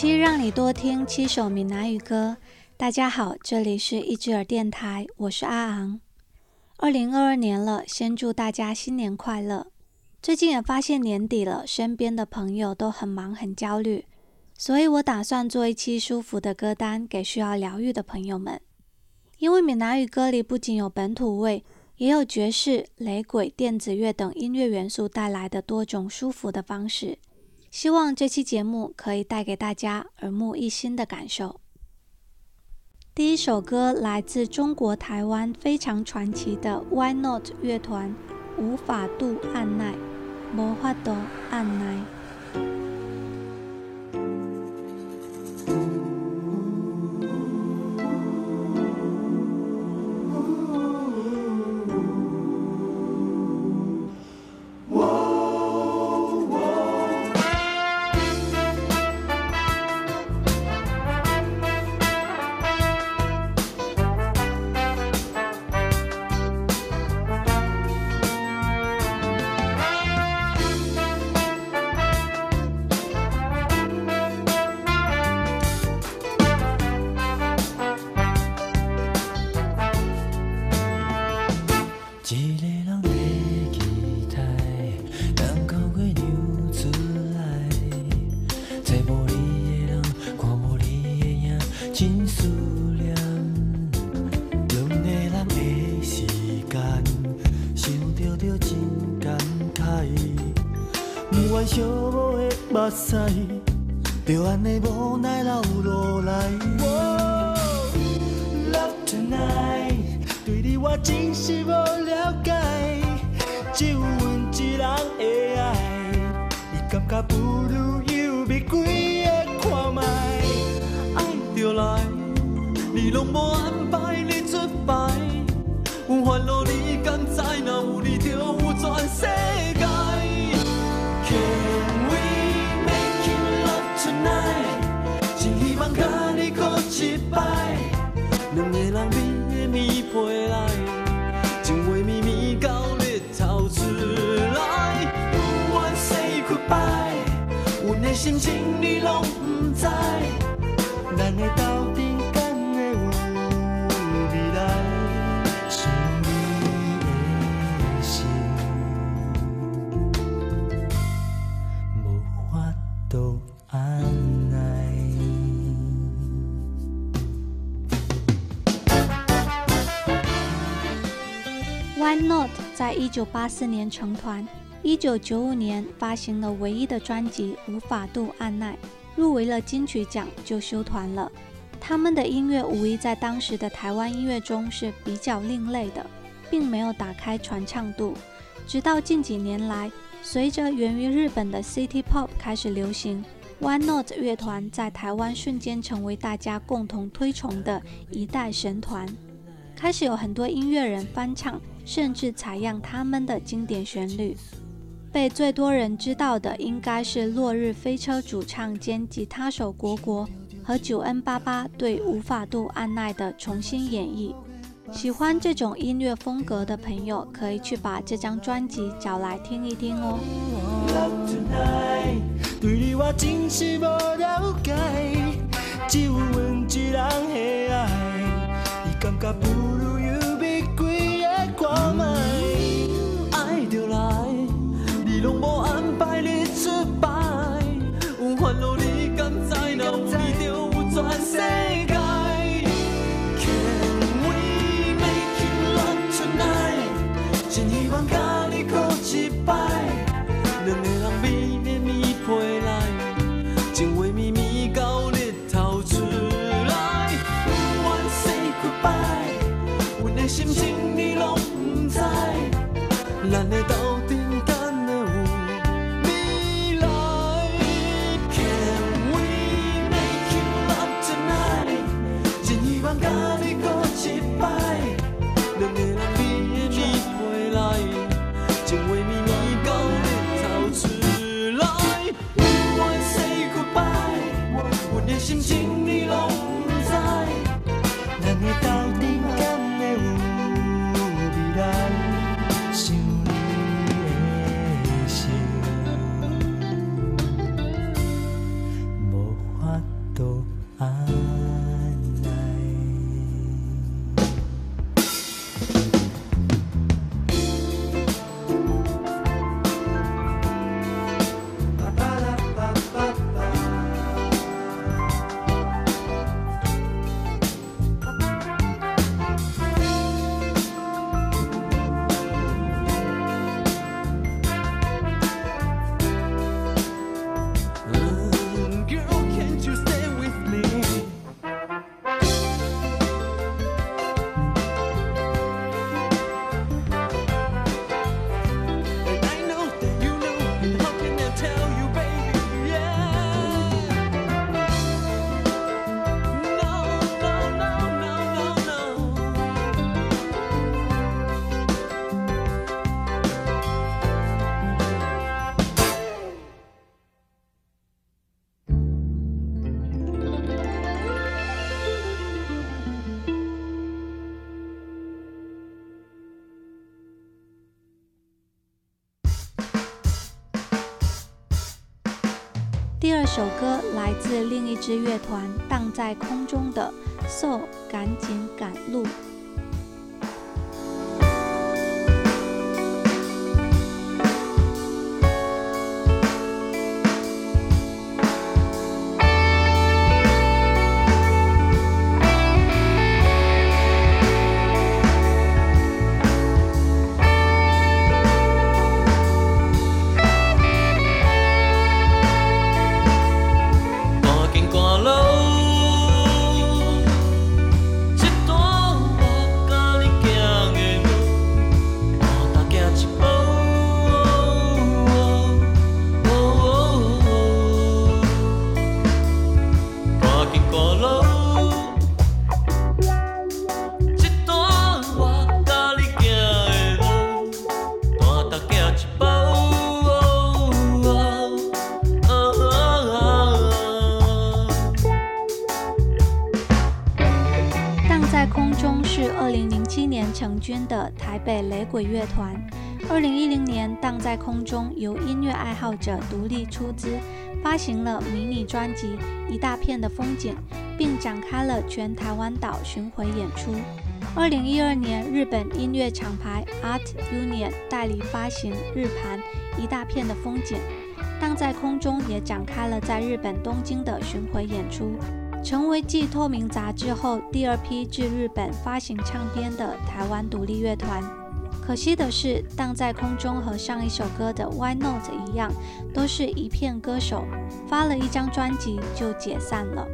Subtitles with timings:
[0.00, 2.36] 期让你多听七首闽南语歌。
[2.76, 5.98] 大家好，这里是一只耳电台，我是阿昂。
[6.76, 9.66] 二零二二年了，先祝大家新年快乐。
[10.22, 14.06] 最近也发现年底了，身边的朋友都很忙很焦虑，
[14.56, 18.60] 所以我打算做一期舒服的歌单给需要疗愈的朋友们。
[19.38, 21.64] 因为闽南语歌里不仅有本土味，
[21.96, 27.18] 也有爵士、雷鬼、电子乐等音乐元素带来的多种舒服的方式。
[27.70, 31.60] 希望这期节目可以带给大家耳目一新的感受。
[33.14, 38.14] 第一首歌来自中国台湾非常传奇的 Why Not 乐团，
[38.62, 39.92] 《无法度按耐》，
[40.54, 41.14] 魔法度
[41.50, 41.98] 按耐。
[117.28, 120.02] 不如又悲鬼来看卖
[121.14, 121.24] 爱
[121.72, 122.00] 来
[122.92, 123.67] 你拢无爱
[172.78, 174.46] 在一九八四年成团，
[174.84, 178.74] 一九九五年发行了唯一的专辑《无法度按耐》，
[179.16, 181.28] 入围了金曲奖就休团了。
[181.80, 186.06] 他们的音乐无疑在当时的台湾音乐中是比较另类的，
[186.48, 188.14] 并没有打开传唱度。
[188.64, 189.90] 直到近几年来，
[190.22, 193.24] 随着源于日本的 City Pop 开始流行
[193.60, 199.04] ，One Note 乐团在台湾瞬间成为大家共同推崇的一代神团，
[199.74, 201.60] 开始有很多音乐人翻唱。
[201.88, 204.36] 甚至采样他们的经典旋律，
[205.10, 210.28] 被最多人知道的应该是落日飞车主唱兼吉他手国国
[210.62, 214.34] 和九 N 八八对无法度按耐的重新演绎。
[214.92, 220.18] 喜欢这种音乐风格的朋友，可以去把这张专辑找来听一听哦。
[373.28, 376.92] 首歌来自另一支乐团荡在空中的
[377.28, 377.60] 《So
[377.90, 379.04] 赶紧赶路》。
[441.90, 442.54] 鬼乐团，
[443.08, 447.08] 二零一零年《荡在空中》由音乐爱好者独立出资
[447.62, 449.16] 发行了迷你专辑
[449.52, 450.54] 《一大片的风景》，
[450.98, 453.72] 并展开了全台湾岛巡回演出。
[454.36, 457.00] 二零一二年，日本音乐厂牌 Art
[457.32, 459.38] Union 代理发行日盘
[459.82, 460.76] 《一大片的风景》，
[461.40, 465.12] 《荡在空中》也展开了在日本东京的巡回演出。
[465.64, 471.20] 成为继透明杂志后第二批至日本发行唱片的台湾独立乐团。
[471.88, 475.72] 可惜的是，《荡在空中》和上一首歌的《Why Not》一样，
[476.12, 477.46] 都是一片歌手
[477.88, 480.06] 发了一张专辑就解散了。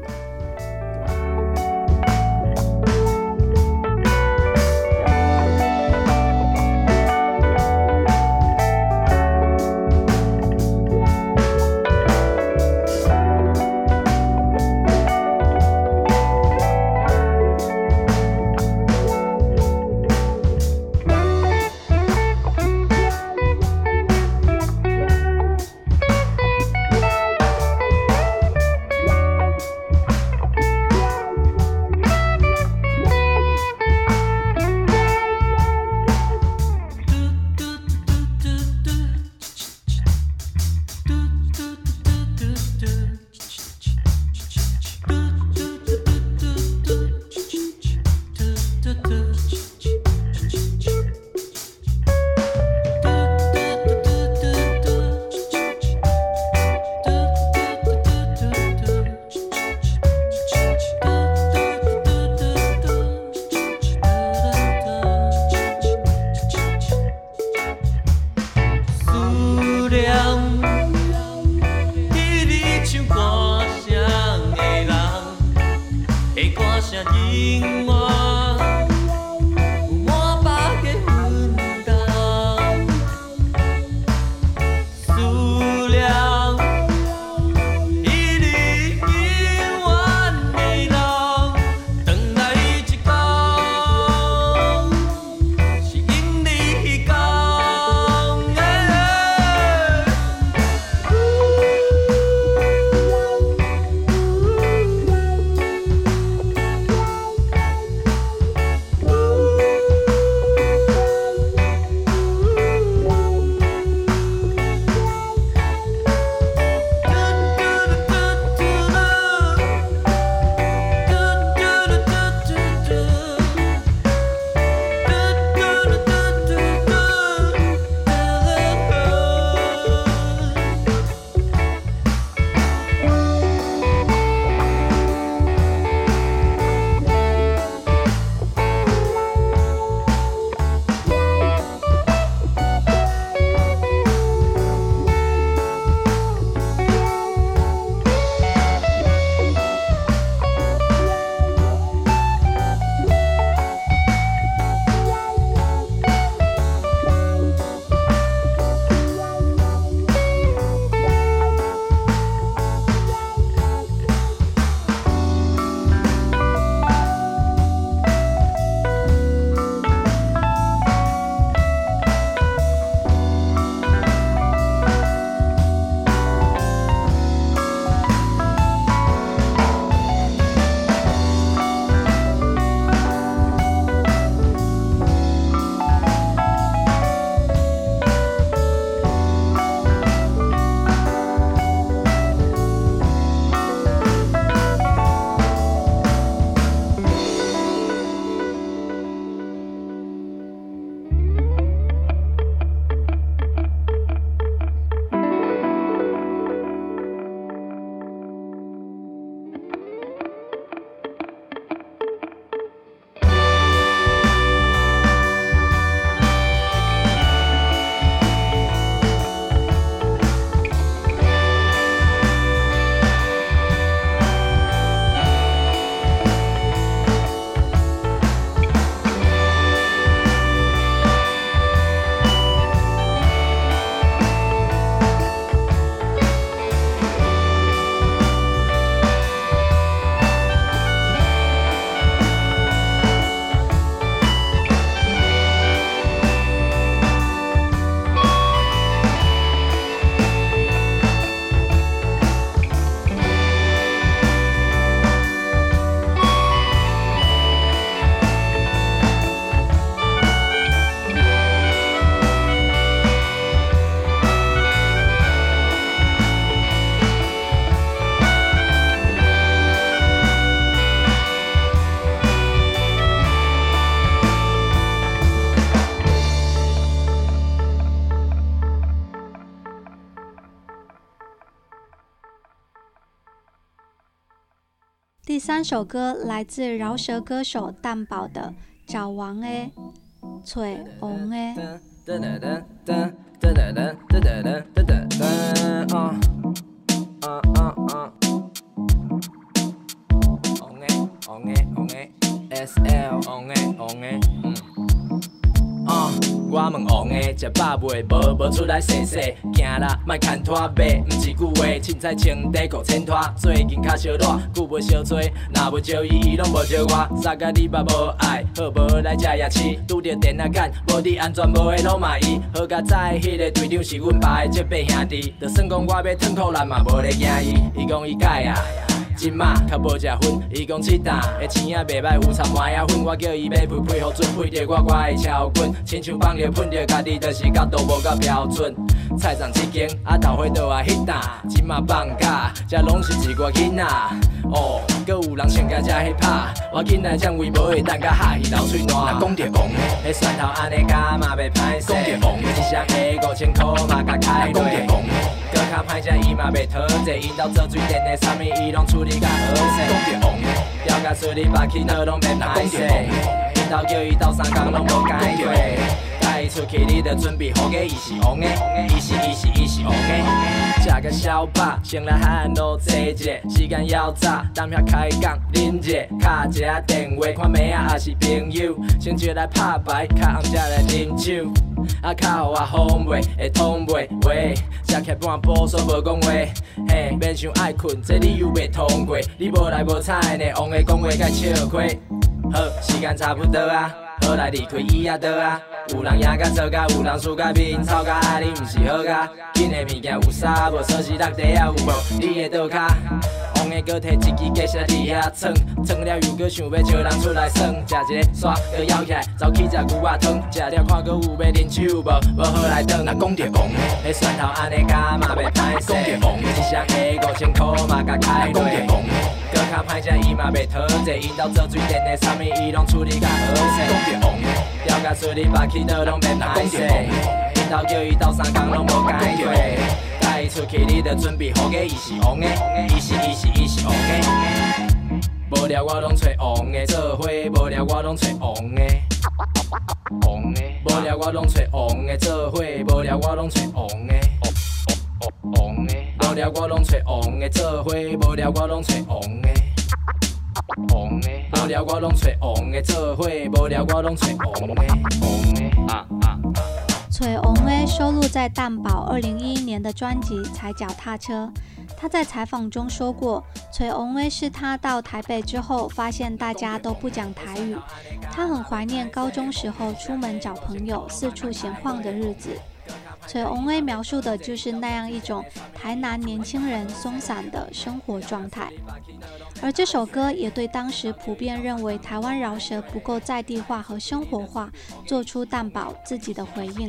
[285.65, 288.53] 首歌来自饶舌歌手蛋宝的
[288.93, 289.73] 《找王诶》，
[290.45, 291.55] 吹红诶。
[307.37, 308.03] 食饱未？
[308.03, 311.67] 无无出来踅踅，行啦，莫牵拖马，毋是句话。
[311.83, 315.33] 凊彩穿短裤穿拖，最近较小热，久无烧吹。
[315.55, 317.21] 若要招伊，伊拢无招我。
[317.21, 319.79] 三甲你爸无爱好，无来食夜市。
[319.87, 322.41] 拄着电啊干，无你安全无的拢骂伊。
[322.55, 327.83] 好甲在迄个队长是阮爸的这八兄弟，就算讲我要脱裤咱嘛无咧惊伊。
[327.83, 328.94] 伊讲伊改啊。
[329.17, 333.05] 即马较无食薰，伊讲七担的钱仔袂歹，有掺麻仔粉。
[333.05, 338.75] 我叫伊买配配好准，配着我我的超滚，亲像放着喷着家己，就是角度无够标准。
[339.19, 343.85] 菜场一间，啊头花倒啊迄担，即马放假，遮拢是一个囡仔。
[344.53, 349.21] 哦，搁有人想甲遮迄拍，我囡仔将位无会等甲下去流喙烂。
[349.21, 349.63] 讲着讲，
[350.05, 351.81] 迄蒜头安尼加嘛袂歹。
[351.81, 354.63] 讲着讲，一箱下五千箍嘛甲开落。
[354.63, 359.61] 讲着讲，卡歹食伊嘛袂讨债，因兜做水电的，啥物伊拢处理甲好势。
[359.89, 360.25] 讲着讲，
[360.85, 362.77] 调甲水里把气倒拢袂歹势。
[363.57, 365.45] 因兜叫伊斗三工拢无解决。
[366.35, 368.47] 带伊出去，你着准备好个，伊是王的，
[368.89, 370.83] 伊是伊是伊是王的。
[370.83, 381.49] 食个小饱，先来喊路坐一下，时间要早，当遐开讲啉者，敲一下电话，看妹仔也是朋友，先招来拍牌，较暗才来啉酒。
[382.03, 384.33] 啊，较互我好袂会通袂话，
[384.89, 386.33] 食起半晡煞无讲话，
[386.89, 389.17] 嘿，免想爱困，这你又袂通过。
[389.39, 391.97] 你无来无采呢，王的讲话该笑亏。
[392.53, 395.61] 好，时间差不多啊，好来离开伊也倒啊。
[395.89, 399.29] 有人赢甲做甲，有人输甲面臭甲，爱你毋是好甲。
[399.55, 400.83] 紧的物件有啥无？
[400.83, 401.93] 锁匙落地啊有无？
[402.19, 402.89] 你的桌脚。
[403.57, 405.55] 王的搁摕一支计时伫遐蹭，
[405.85, 412.21] 蹭了又搁想要招人出来耍，食一个煞搁摇起来，走去食牛肉汤，食了看搁有要啉酒无？
[412.37, 412.97] 无好来倒。
[413.05, 413.69] 若讲着王，
[414.07, 415.93] 迄蒜头安尼加嘛袂歹势。
[415.93, 418.65] 讲着讲，一箱下五千箍嘛甲开落。
[419.71, 423.79] 讲着讲，搁较歹食伊嘛袂讨债，因兜做水电的，啥物伊拢处理甲好势。
[423.89, 424.25] 讲着讲，
[424.87, 426.77] 调甲水里把气倒拢袂歹势。
[427.57, 429.53] 因兜叫伊斗三工拢无解过。
[430.21, 432.47] 带伊出去，你着准备好个，伊是王的，
[432.89, 434.01] 伊是伊是伊是王的。
[435.51, 438.83] 无聊我拢找王的做伙，无聊我拢找王的。
[440.27, 440.63] 王的。
[440.85, 444.15] 无聊我拢找王的做伙，无聊我拢找王的。
[445.43, 445.95] 王的。
[446.35, 449.49] 无聊我拢找王的做伙，无聊我拢找王的。
[450.93, 451.31] 王的。
[451.53, 454.75] 无聊我拢找王的做伙，无聊我拢找王的。
[454.75, 455.93] 王的。
[455.93, 456.41] 啊啊。
[457.09, 461.53] 崔翁 A 收录在蛋堡二零一一年的专辑《踩脚踏车》。
[461.97, 467.77] 他在采访中说过，崔翁 A 是他到台北之后发现大家都不讲台语，
[468.33, 472.59] 他很怀念高中时候出门找朋友、四处闲晃的日子。
[473.27, 478.69] 崔翁 A 描述的就是那样一种台南年轻人松散的生活状态。
[479.63, 484.71] 而这首歌也对当时普遍认为台湾饶舌不够在地化和生活化，
[485.07, 486.89] 做出担保自己的回应。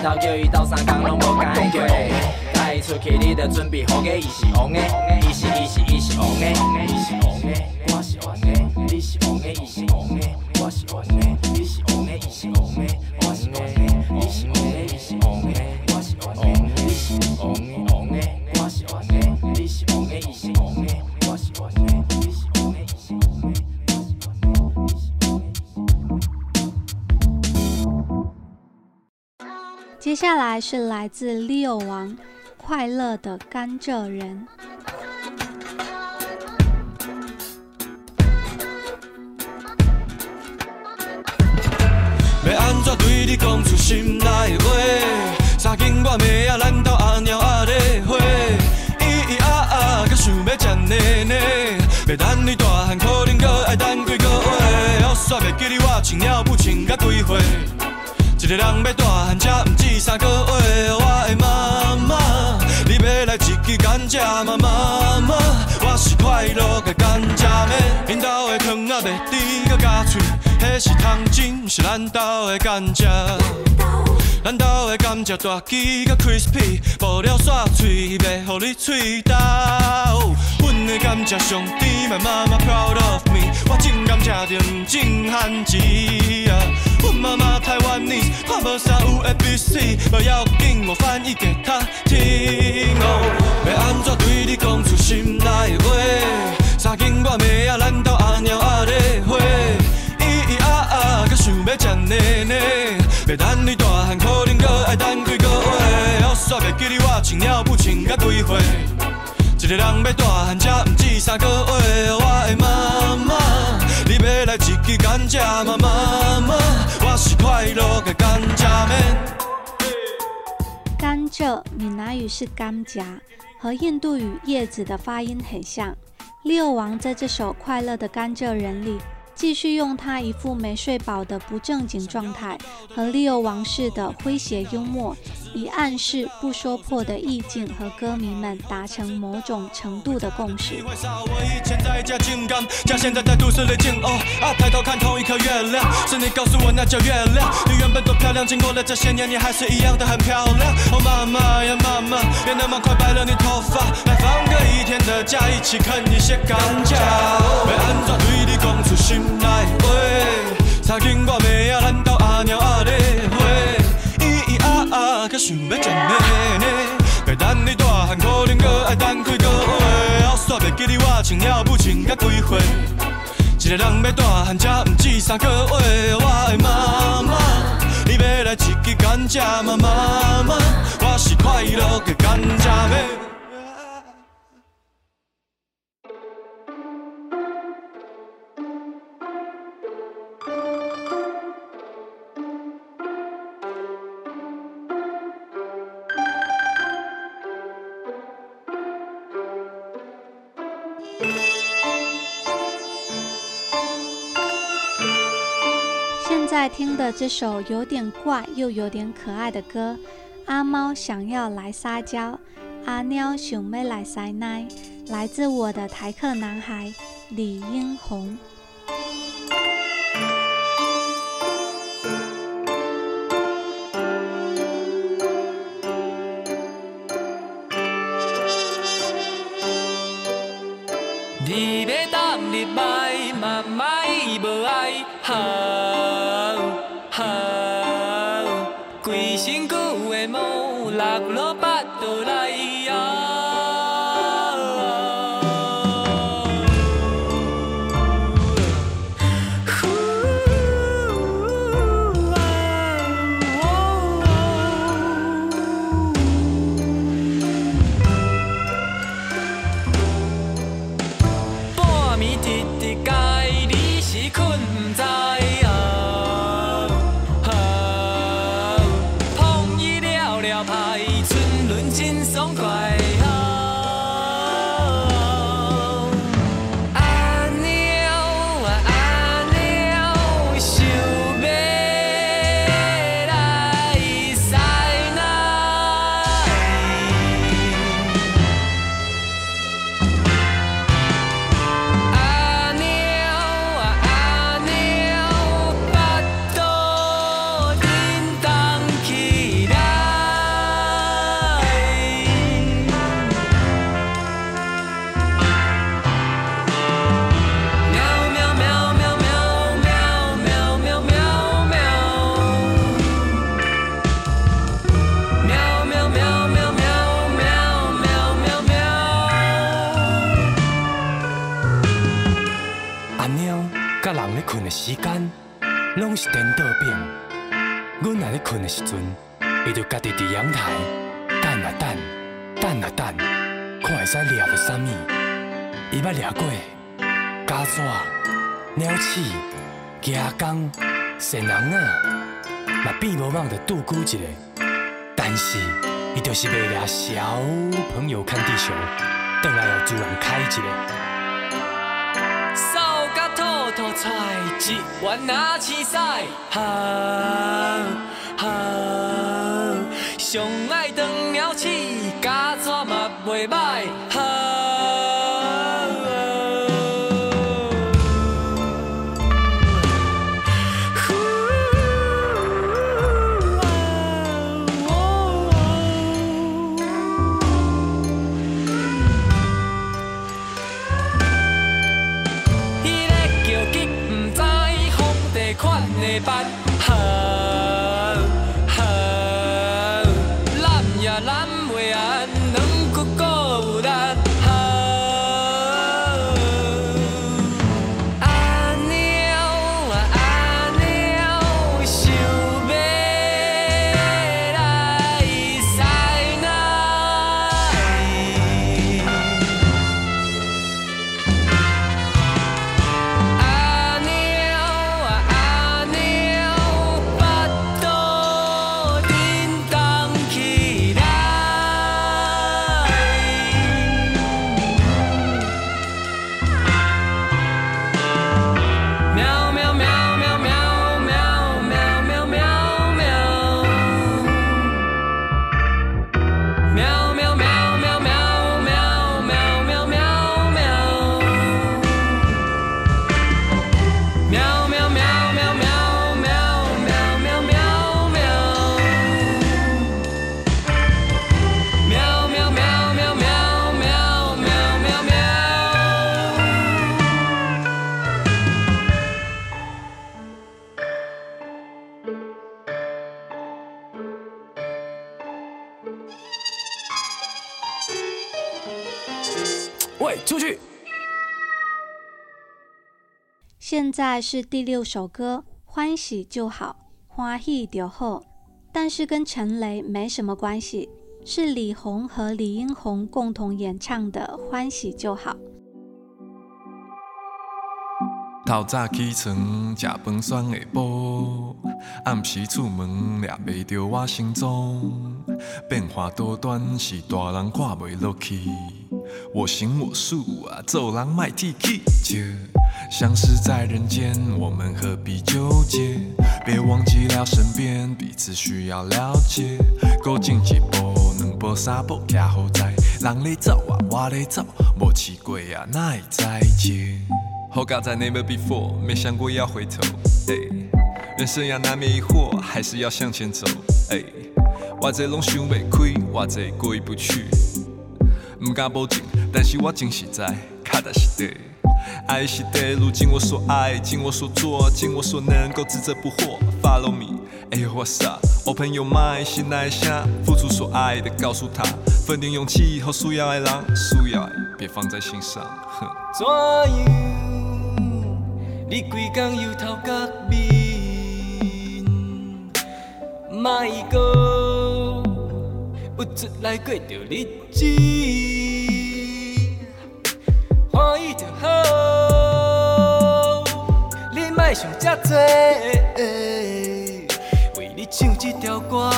[0.00, 0.16] 带
[2.74, 4.80] 伊出去，你着准备好个，伊是王的，
[5.28, 6.54] 伊是伊是伊是王的，伊
[7.04, 7.48] 是王的，
[7.88, 8.46] 我是王的，
[8.88, 10.26] 你是王的，伊是王的，
[10.62, 11.14] 我是王的，
[11.52, 12.80] 你是王的，伊是王的，
[13.20, 15.46] 我是王的，你是王的，伊是王的，
[15.88, 16.40] 我是王的，
[16.76, 17.52] 你是，王
[18.08, 18.16] 的，
[18.54, 19.12] 我是王的，
[30.10, 32.16] 接下来是来自 Leo 王。
[32.56, 34.44] 快乐的甘蔗人。
[42.44, 44.66] 要安怎对你讲出心内话？
[45.56, 51.78] 三更我妹仔咱斗阿猫阿咧花，咿咿啊啊，搁想要食奶奶。
[52.08, 55.02] 要等你大汉，可能搁爱等几个月。
[55.02, 56.96] 要煞袂记你，我穿了不穿甲？
[58.50, 60.92] 一个人要大汉，才毋止三个月。
[60.92, 62.58] 我的妈妈。
[62.84, 65.36] 你要来一支甘蔗吗，妈妈，
[65.82, 67.74] 我是快乐的甘蔗妹。
[68.08, 70.20] 因兜的糖仔袂甜，搁加脆，
[70.58, 73.06] 迄是糖精，是咱兜的甘蔗。
[74.42, 79.34] 咱家的甘蔗大枝甲 crispy，无了刷嘴，要互你喙焦。
[80.60, 85.76] 阮的甘蔗上甜，my mama proud of me，我种甘蔗就毋种番薯
[86.50, 86.52] 啊。
[87.02, 92.18] 阮妈妈台湾人，看无啥有 A B C，无要紧，我翻译给她听。
[93.66, 96.59] 要安怎对你讲出心内话？
[96.80, 102.98] 三更我妹仔咱兜阿猫阿咧花，咿咿啊啊，搁想要食奶奶。
[103.28, 105.50] 要等你大汉，可能搁爱等几个月。
[106.24, 108.58] 我煞袂记你，我穿了不穿甲几岁？
[109.58, 112.14] 一个人要大汉，才毋止三个月。
[112.14, 113.36] 我的妈妈，
[114.06, 115.76] 你要来一支甘蔗吗？
[115.82, 116.54] 妈妈，
[117.02, 118.94] 我是快乐的甘蔗妹。
[120.98, 123.04] 甘蔗闽南语是甘蔗，
[123.60, 125.94] 和印度语叶子的发音很像。
[126.42, 128.98] 六王在这首《快乐的甘蔗人》里。
[129.40, 132.58] 继续用他一副没睡饱的不正经状态
[132.94, 135.16] 和利奥王室的诙谐幽默，
[135.54, 140.74] 以暗示不说破的意境和歌迷们达成某种程度的共识。
[140.74, 140.82] 一，
[155.62, 156.94] 起啃一些甘蔗。
[156.94, 157.00] 要
[157.76, 159.22] 安怎对你讲出心？
[159.38, 159.46] 内
[159.80, 159.88] 话，
[160.82, 162.90] 曾经我妹仔咱兜阿猫阿咧
[163.30, 163.36] 花，
[164.18, 166.18] 咿咿啊啊，搁想要食奶
[166.58, 166.66] 奶。
[167.26, 170.26] 要等你大汉，可能搁爱等几个月。
[170.26, 172.58] 后煞袂记你，我穿了不穿甲几岁？
[173.60, 176.14] 一个人要大汉，才毋止三个月。
[176.16, 177.38] 我的妈妈，
[178.04, 179.76] 你要来一支甘蔗吗？
[179.76, 180.58] 妈妈，
[181.02, 183.29] 我是快乐的甘蔗妹。
[206.76, 209.98] 听的这首有点怪又有点可爱的歌，
[210.46, 212.32] 《阿猫想要来撒娇》，
[212.86, 214.66] 阿喵想要来塞奶，
[215.08, 216.92] 来自我的台客男孩
[217.28, 218.36] 李英宏。
[241.10, 241.59] 毛落
[324.70, 325.30] 时间
[325.96, 326.90] 拢是颠倒变，
[328.00, 328.98] 阮若咧困的时阵，
[329.66, 330.70] 伊就家己伫阳台
[331.42, 331.96] 等啊等，
[332.60, 333.16] 等啊等，
[333.82, 334.88] 看会使掠到啥物。
[335.92, 336.44] 伊捌掠过
[337.46, 337.82] 家蛇、
[338.76, 339.20] 鸟鼠、
[340.00, 340.70] 鸡公、
[341.18, 342.02] 豺狼啊，
[342.84, 344.24] 嘛变无望的拄久一个。
[345.16, 345.58] 但是
[346.14, 347.40] 伊就是袂掠小
[347.94, 348.72] 朋友看地球，
[349.42, 351.09] 倒来后自然开一个。
[354.00, 354.08] 菜
[354.60, 356.60] 一碗阿青菜，哈
[358.38, 358.48] 哈，
[360.16, 361.68] 上爱当鸟鼠，
[362.22, 363.84] 家雀嘛袂歹，
[473.90, 476.76] 现在是第六首歌，欢喜就好，
[477.08, 478.22] 欢喜就好，
[478.70, 480.88] 但是跟陈雷没什么关系，
[481.24, 485.32] 是李红和李英红共同演唱的《欢喜就好》。
[488.50, 491.54] 透早起床，食饭选下晡，
[492.04, 494.92] 暗时出门抓袂着我行踪。
[495.68, 498.40] 变化多端，是大人看袂落去。
[499.32, 501.80] 我行我素啊，做人莫提起。
[502.02, 502.16] 就
[502.90, 506.00] 像是在人间，我们何必纠结？
[506.44, 509.58] 别忘记了身边彼此需要了解。
[510.02, 514.44] 过进一步，两步三步行好在，人咧走啊，我咧走，
[514.80, 517.00] 无试过啊，哪会再见？
[517.52, 519.80] 后嘎在 never before，没想过要回头。
[520.28, 520.34] 哎，
[521.18, 523.44] 人生呀难免疑惑，还是要向前走。
[523.90, 524.04] 哎，
[524.80, 527.24] 或者拢想不开，或者过意不去。
[528.40, 529.00] 唔敢保证，
[529.32, 530.26] 但是我真实在，
[530.62, 531.36] 卡达是对。
[532.06, 536.38] 爱是对，如今我所爱，尽我所做，尽我所能，够自责不惑。
[536.62, 537.18] Follow me，
[537.50, 541.64] 哎呦我傻，Open your mind，心来想，付出所爱的，告诉他，
[542.06, 545.42] 分点勇气和，需要爱人，需要爱，别放在心上。
[545.66, 545.88] 哼。
[546.16, 547.19] 怎样？
[548.70, 549.92] 你规工油头甲
[550.30, 551.84] 面，
[553.28, 555.02] 莫搁
[555.98, 557.66] 有出来过着日子，
[560.70, 561.48] 欢喜就好，
[564.14, 565.16] 你莫想遮多，
[567.58, 568.88] 为你唱这条歌，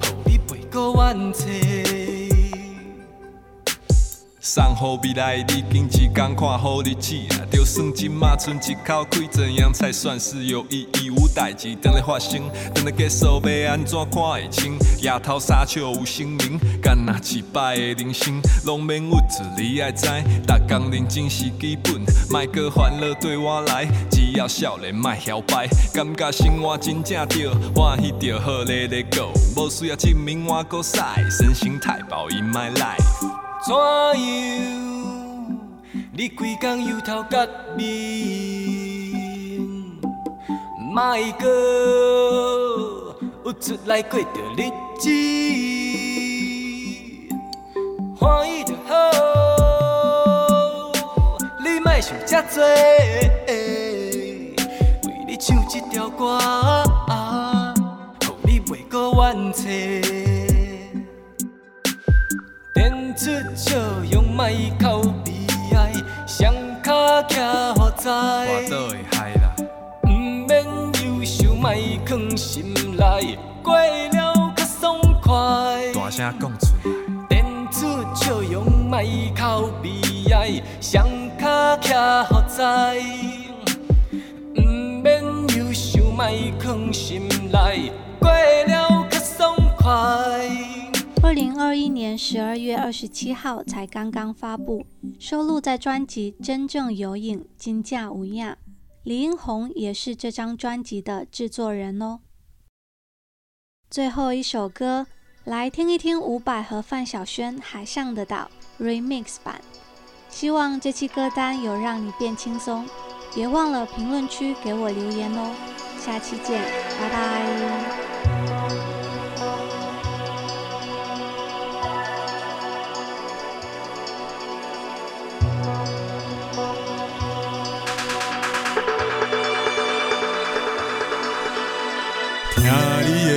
[0.00, 1.59] 互你陪过怨嗟。
[4.52, 7.46] 送好未来你，经一天看好日子啊！
[7.52, 11.04] 就算今嘛剩一口气，怎样才算是有意义？
[11.04, 14.76] 有代志等咧发生，等咧结束，要安怎看会清？
[14.98, 20.08] 夜头沙笑有生命，干那一摆的人生，拢免有字你爱知。
[20.44, 30.98] 逐工认真是基本，莫搁烦恼对我来，只要少年莫摇摆，感觉生活真正对，欢喜着好咧咧 go，无需要证明我够使，
[31.30, 33.39] 身心太保 in my life。
[33.66, 34.20] 怎样？
[36.12, 37.46] 你规工油头甲
[37.76, 37.86] 面，
[40.78, 41.46] 莫搁
[43.44, 45.08] 有出来过着日子，
[48.18, 48.92] 欢喜就好，
[51.62, 52.62] 你莫想遮多，
[53.46, 54.54] 为
[55.26, 56.38] 你唱这条歌，
[58.24, 60.29] 互你袂搁怨嗟。
[62.80, 63.76] 点出笑
[64.10, 64.46] 容，莫
[64.80, 65.32] 口悲
[65.76, 65.92] 哀，
[66.26, 66.50] 双
[66.82, 68.10] 脚徛好在。
[68.10, 69.54] 我倒会嗨啦。
[70.04, 70.08] 毋
[70.48, 70.64] 免
[71.04, 71.74] 忧愁，莫
[72.06, 75.92] 藏心内，过了较爽快。
[75.92, 78.98] 大声讲出来，点出笑容，莫
[79.36, 81.06] 口悲哀，双
[81.38, 82.96] 脚徛好在。
[84.56, 84.62] 毋
[85.02, 85.22] 免
[85.54, 86.24] 忧愁，莫
[86.58, 90.59] 藏心内，过了较爽快。
[91.22, 94.86] 二零二一年十二月二十七号才刚刚发布，
[95.18, 98.56] 收录在专辑《真正有影》，金价无亚。
[99.02, 102.20] 李英红也是这张专辑的制作人哦。
[103.90, 105.06] 最后一首歌，
[105.44, 108.50] 来听一听伍佰和范晓萱《海上的岛》
[108.82, 109.60] remix 版。
[110.30, 112.86] 希望这期歌单有让你变轻松，
[113.34, 115.54] 别忘了评论区给我留言哦。
[115.98, 116.62] 下期见，
[116.98, 118.09] 拜拜。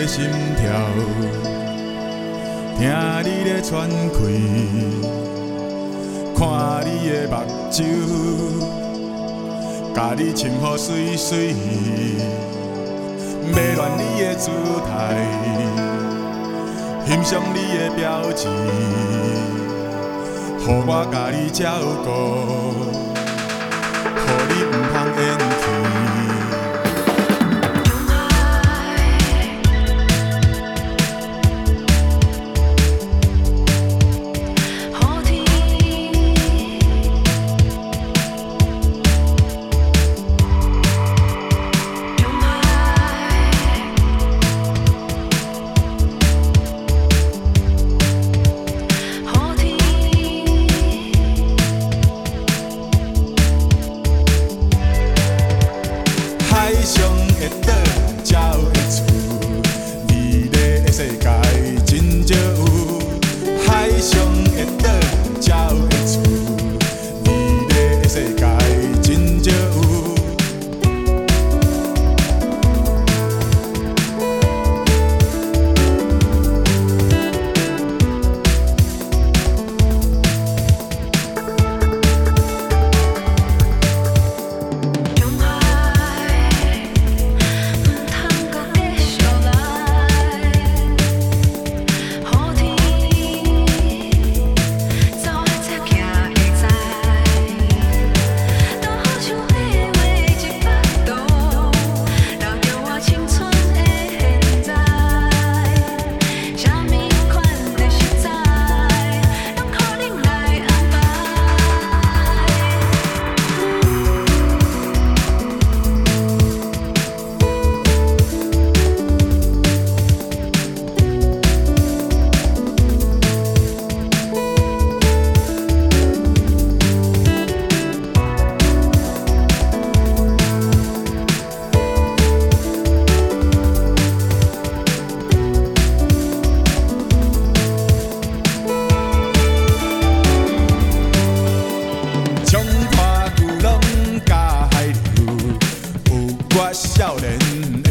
[0.07, 0.69] 心跳，
[2.77, 2.81] 听
[3.23, 4.15] 你的喘气，
[6.35, 6.41] 看
[6.85, 7.33] 你的目
[7.71, 7.83] 睭，
[9.95, 11.55] 甲你亲好水水，
[13.51, 14.51] 要乱你的姿
[14.85, 14.91] 态，
[17.05, 18.51] 欣赏你的表情，
[20.59, 21.61] 互我甲你照
[22.03, 22.07] 顾，
[24.19, 25.62] 互你唔通冤。
[146.73, 147.82] 少年